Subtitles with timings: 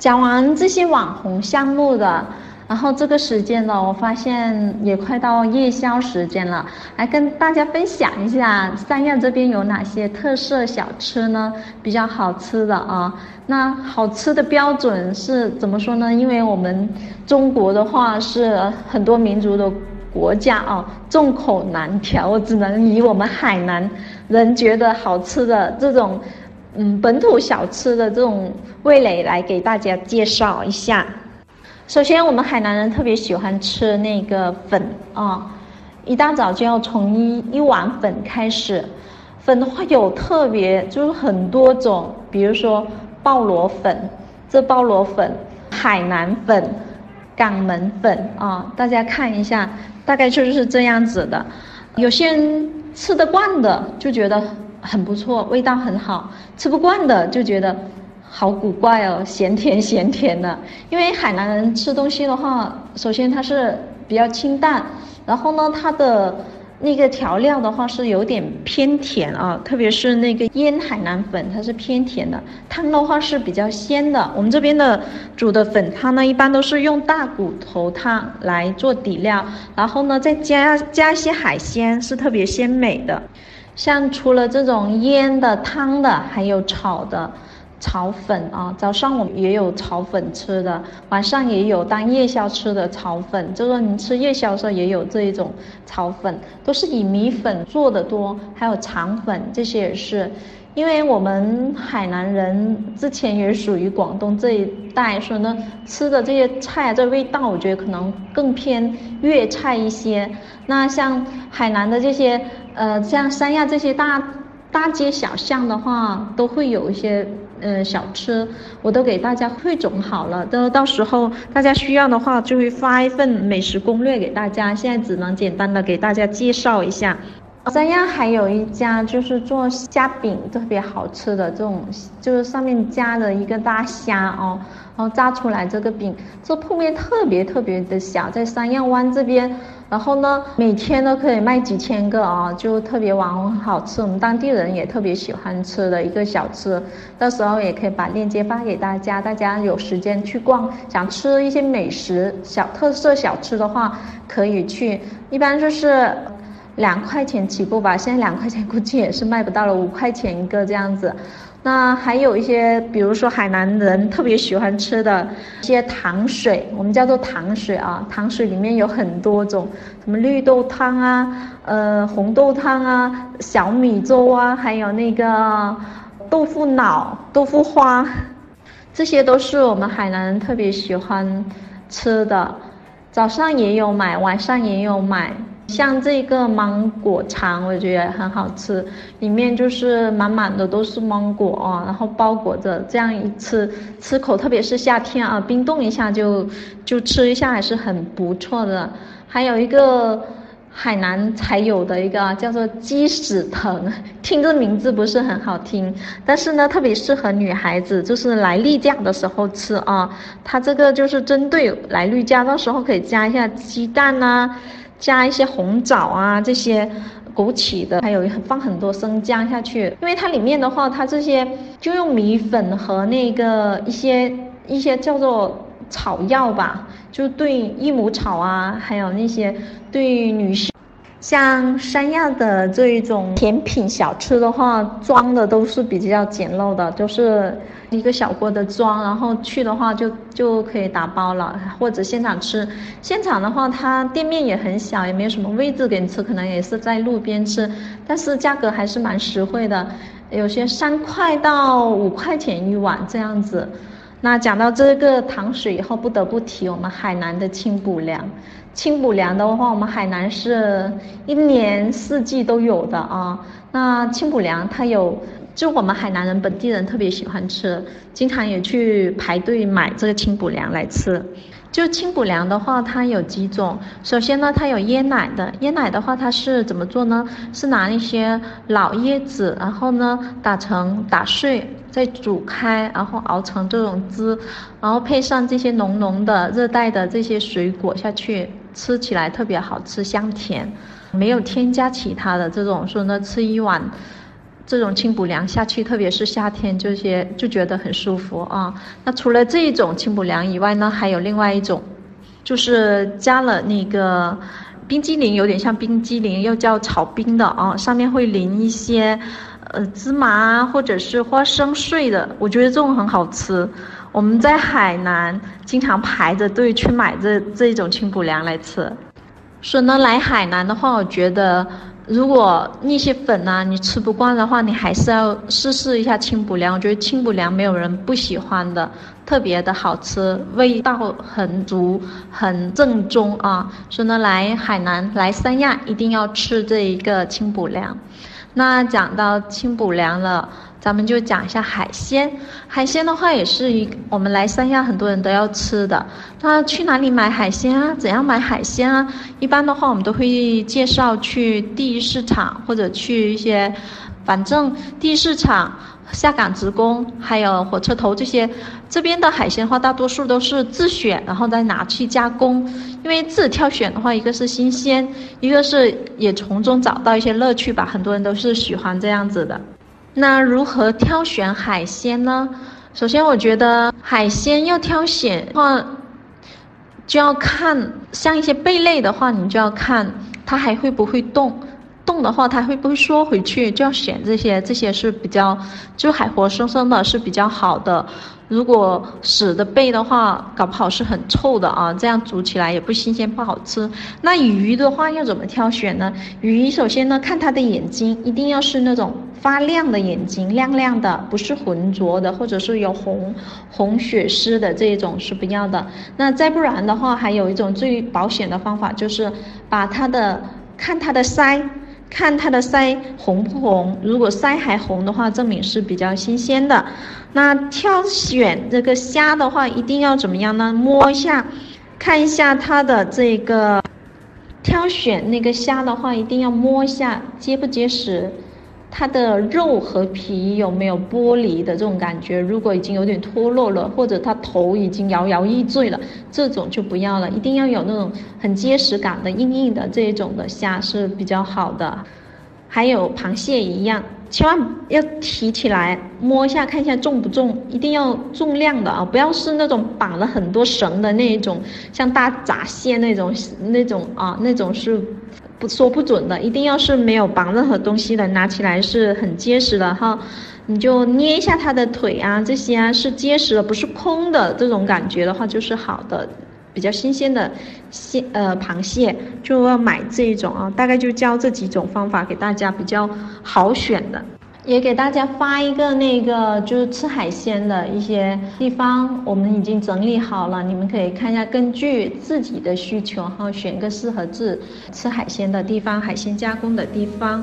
[0.00, 2.26] 讲完这些网红项目的。
[2.66, 6.64] 然后这个时间呢，我发现也快到夜宵时间了，
[6.96, 11.52] 来跟大家分享一下三亚这边有哪些特色小吃呢？
[11.82, 13.12] 比较好吃的啊，
[13.46, 16.14] 那好吃的标准是怎么说呢？
[16.14, 16.88] 因为我们
[17.26, 18.56] 中国的话是
[18.88, 19.68] 很多民族的
[20.12, 23.90] 国家啊，众口难调，我只能以我们海南
[24.28, 26.20] 人觉得好吃的这种，
[26.76, 28.52] 嗯，本土小吃的这种
[28.84, 31.04] 味蕾来给大家介绍一下。
[31.88, 34.80] 首先，我们海南人特别喜欢吃那个粉
[35.12, 35.50] 啊，
[36.04, 38.84] 一大早就要从一一碗粉开始。
[39.40, 42.86] 粉的话有特别，就是很多种，比如说
[43.22, 44.08] 鲍螺粉，
[44.48, 45.34] 这鲍螺粉、
[45.70, 46.62] 海南粉、
[47.34, 49.68] 港门粉啊，大家看一下，
[50.04, 51.44] 大概就是这样子的。
[51.96, 54.40] 有些人吃得惯的就觉得
[54.80, 57.76] 很不错，味道很好；吃不惯的就觉得。
[58.32, 60.56] 好古怪哦，咸甜咸甜的。
[60.88, 63.76] 因为海南人吃东西的话，首先它是
[64.06, 64.86] 比较清淡，
[65.26, 66.36] 然后呢，它的
[66.78, 72.40] 那个调料的话是有点偏甜啊，特别是那个腌海南粉，它是偏甜的。
[72.68, 74.30] 汤的话是比较鲜的。
[74.36, 75.02] 我们这边的
[75.36, 83.20] 煮的粉汤呢，一般都是用大骨头汤来做底料，然后呢再加加一些海鲜，是特别鲜美的。
[83.80, 87.30] 像除了这种腌的汤的，还有炒的。
[87.82, 93.54] 炒粉啊，早上我们也有炒粉吃的，晚上也有当夜宵吃的炒粉。
[93.54, 95.50] 就说你吃夜宵的时候也有这一种
[95.86, 100.30] 炒粉，都是以米粉做的多，还有肠粉这些也是。
[100.74, 110.30] 因为我们海南人之前也属于广东这一带，所以呢吃的这些菜啊这味道，我觉得可能更偏粤菜一些。
[110.66, 112.40] 那像海南的这些，
[112.80, 114.22] 呃，像三亚这些大
[114.72, 117.28] 大街小巷的话，都会有一些。
[117.62, 118.48] 呃，小吃
[118.80, 124.74] 我都给大家汇总好了，都到时候大家需要的话，就会发一份美食攻略给大家。
[124.74, 127.14] 现在只能简单的给大家介绍一下。
[127.66, 131.84] 三亚还有一家就是做虾饼特别好吃的这种，
[132.18, 134.58] 就是上面加了一个大虾哦，
[134.96, 139.54] 然后炸出来这个饼，这铺面特别特别的小，在三亚湾这边。
[139.90, 146.80] 然后呢，每天都可以卖几千个啊，就特别网红好吃，我们当地人也特别喜欢吃的一个小吃。
[147.18, 153.98] 到时候也可以把链接发给大家，大家有时间去逛，想吃一些美食小特色小吃的话，
[154.28, 155.00] 可以去。
[155.28, 156.16] 一般就是
[156.76, 161.12] 两块钱起步吧，现在两块钱估计也是卖不到了，五块钱一个这样子。
[161.62, 165.28] 那还有一些，比如说海南人特别喜欢吃的
[165.60, 168.06] 一些糖水，我们叫做糖水啊。
[168.08, 169.68] 糖水里面有很多种，
[170.02, 175.76] 什么绿豆汤啊，呃，红豆汤啊，小米粥啊，还有那个
[176.30, 178.06] 豆腐脑、豆腐花，
[178.94, 181.44] 这些都是我们海南人特别喜欢
[181.90, 182.54] 吃的。
[183.12, 185.30] 早上也有买，晚上也有买。
[185.70, 188.84] 像这个芒果肠，我觉得很好吃，
[189.20, 193.70] 里面就是满满的都是芒果啊，然后包裹着，这样一吃，
[194.00, 196.44] 吃口，特别是夏天啊，冰冻一下就
[196.84, 198.90] 就吃一下，还是很不错的。
[199.28, 200.20] 还有一个
[200.72, 203.80] 海南才有的一个叫做鸡屎藤，
[204.22, 205.94] 听这名字不是很好听，
[206.26, 210.10] 但是呢，特别适合女孩子，就是来例假的时候吃啊。
[210.42, 214.50] 它这个就是针对来例假，到时候可以加一下鸡蛋呐。
[215.00, 216.88] 加一些红枣啊，这些
[217.34, 221.46] 枸杞的，还有放很多生姜下去，因为它里面的话，它这些
[221.80, 224.32] 就用米粉和那个一些
[224.68, 229.54] 一些叫做草药吧，就对益母草啊，还有那些
[229.90, 230.70] 对女性。
[231.20, 237.54] 像三亚的这一种甜品小吃的话，装的都是比较简陋的，就是
[237.90, 242.66] 一个小锅的装，然后去的话就就可以打包了，或者现场吃。
[243.02, 247.70] 现场的话，它店面也很小，也没有什么位置给你吃，可能也是在路边吃，
[248.06, 249.86] 但是价格还是蛮实惠的，
[250.30, 253.68] 有些三块到五块钱一碗这样子。
[254.22, 258.28] 那讲到这个糖水以后，不得不提我们海南的清补凉。
[258.74, 260.92] 清补凉的话，我们海南是
[261.26, 263.38] 一年四季都有的啊。
[263.72, 265.18] 那清补凉它有，
[265.54, 267.82] 就我们海南人本地人特别喜欢吃，
[268.12, 271.24] 经常也去排队买这个清补凉来吃。
[271.72, 273.78] 就清补凉的话，它有几种。
[274.02, 275.52] 首先呢，它有椰奶的。
[275.60, 277.24] 椰奶的话，它是怎么做呢？
[277.52, 284.36] 是拿一些老椰子，然后呢打成打碎，再煮开，然后熬成这种汁，
[284.80, 290.70] 然后配上这些浓浓的热带的这些水果下去，吃起来特别好吃，香甜，
[291.12, 292.86] 没有添加其他的这种。
[292.88, 293.80] 说呢，吃一碗。
[294.70, 298.72] 这种清补凉下去，特别是夏天这些就觉得很舒服啊。
[299.02, 301.82] 那除了这一种清补凉以外呢，还有另外一种，
[302.44, 304.38] 就是加了那个
[304.86, 309.18] 冰激凌，有点像冰激凌，又叫炒冰的啊，上面会淋一些
[309.72, 313.68] 呃芝麻或者是花生碎的，我觉得这种很好吃。
[314.12, 318.88] 我们在海南经常排着队去买这这一种清补凉来吃。
[319.62, 321.66] 所以呢，来海南的话，我觉得
[322.10, 326.74] 如果那些粉呢你吃不惯的话，你还是要试试一下清补凉。
[326.74, 328.90] 我觉得清补凉没有人不喜欢的，
[329.24, 333.70] 特别的好吃，味道很足，很正宗啊。
[333.88, 337.96] 所以呢，来海南来三亚一定要吃这一个清补凉。
[338.54, 340.48] 那讲到清补凉了。
[340.80, 342.32] 咱们就讲一下海鲜，
[342.66, 346.06] 海鲜的话也是一我们来三亚很多人都要吃的。
[346.40, 347.94] 那去哪里买海鲜啊？
[347.98, 349.06] 怎样买海鲜啊？
[349.40, 353.70] 一般的话，我们都会介绍去第一市场或者去一些，
[354.30, 355.76] 反正地市场、
[356.12, 358.48] 下岗职工还有火车头这些，
[358.88, 362.64] 这边的海鲜的话，大多数都是自选，然后再拿去加工。
[363.02, 365.04] 因为自己挑选的话，一个是新鲜，
[365.40, 367.84] 一个是也从中找到一些乐趣吧。
[367.84, 369.60] 很多人都是喜欢这样子的。
[370.14, 372.48] 那如何挑选海鲜呢？
[372.94, 375.84] 首先，我觉得海鲜要挑选的话，
[377.04, 380.08] 就要看像一些贝类的话，你就要看
[380.46, 381.58] 它还会不会动，
[382.10, 385.56] 动的话它会不会缩回去，就要选这些，这些是比较
[385.96, 388.04] 就还活生生的是比较好的。
[388.48, 393.88] 如果死的贝的话，搞不好是很臭的啊，这样煮起来也不新鲜不好吃。
[394.22, 396.12] 那鱼的话要怎么挑选呢？
[396.40, 403.32] 鱼首先呢，看它的眼睛，一定要是那种发亮的眼睛，亮亮的，不是浑浊的，或者是有红
[403.70, 405.86] 红血丝的这一种是不要的。
[406.16, 409.32] 那再不然的话，还有一种最保险的方法，就是
[409.68, 410.42] 把它的
[410.76, 411.62] 看它的鳃。
[412.10, 416.84] 看它的腮红不红，如果腮还红的话，证明是比较新鲜的。
[417.32, 420.72] 那挑选这个虾的话，一定要怎么样呢？
[420.72, 421.46] 摸一下，
[421.98, 423.80] 看一下它的这个。
[424.62, 428.30] 挑选那个虾的话，一定要摸一下结不结实。
[428.90, 432.40] 它的肉和皮有没有剥离的这种感觉？
[432.40, 436.00] 如果已经有点脱落了，或者它头已经摇摇欲坠了，
[436.32, 437.30] 这种就不要了。
[437.30, 438.10] 一定要有那种
[438.40, 441.96] 很结实感的、硬硬的这一种的虾是比较好的。
[442.68, 444.58] 还有螃蟹一样，千万
[444.88, 451.60] 要提起来摸一下，看一下重不重，一定要重量的啊，不要是那种绑了很多绳的那一种，
[451.92, 455.02] 像大闸蟹那种那种啊，那种是。
[455.60, 460.18] 不说不准的，一定要是没有绑任何东西的，拿起来是很结实的哈。
[460.66, 466.26] 你就捏一下它的腿啊，这些啊是结实的，不是空的，这种感觉的话就是好的，
[466.72, 467.50] 比较新鲜的
[467.90, 470.72] 蟹呃螃蟹就要买这一种啊。
[470.74, 473.08] 大概就教这几种方法给大家，比较
[473.42, 474.24] 好选的。
[474.66, 484.60] 也给大家发一个那个就是吃海鲜的一些地方，我们已经整理好了，你们可以看一下，根据自己的需求哈，选个适合自
[484.92, 487.42] 吃海鲜的地方，海鲜加工的地方。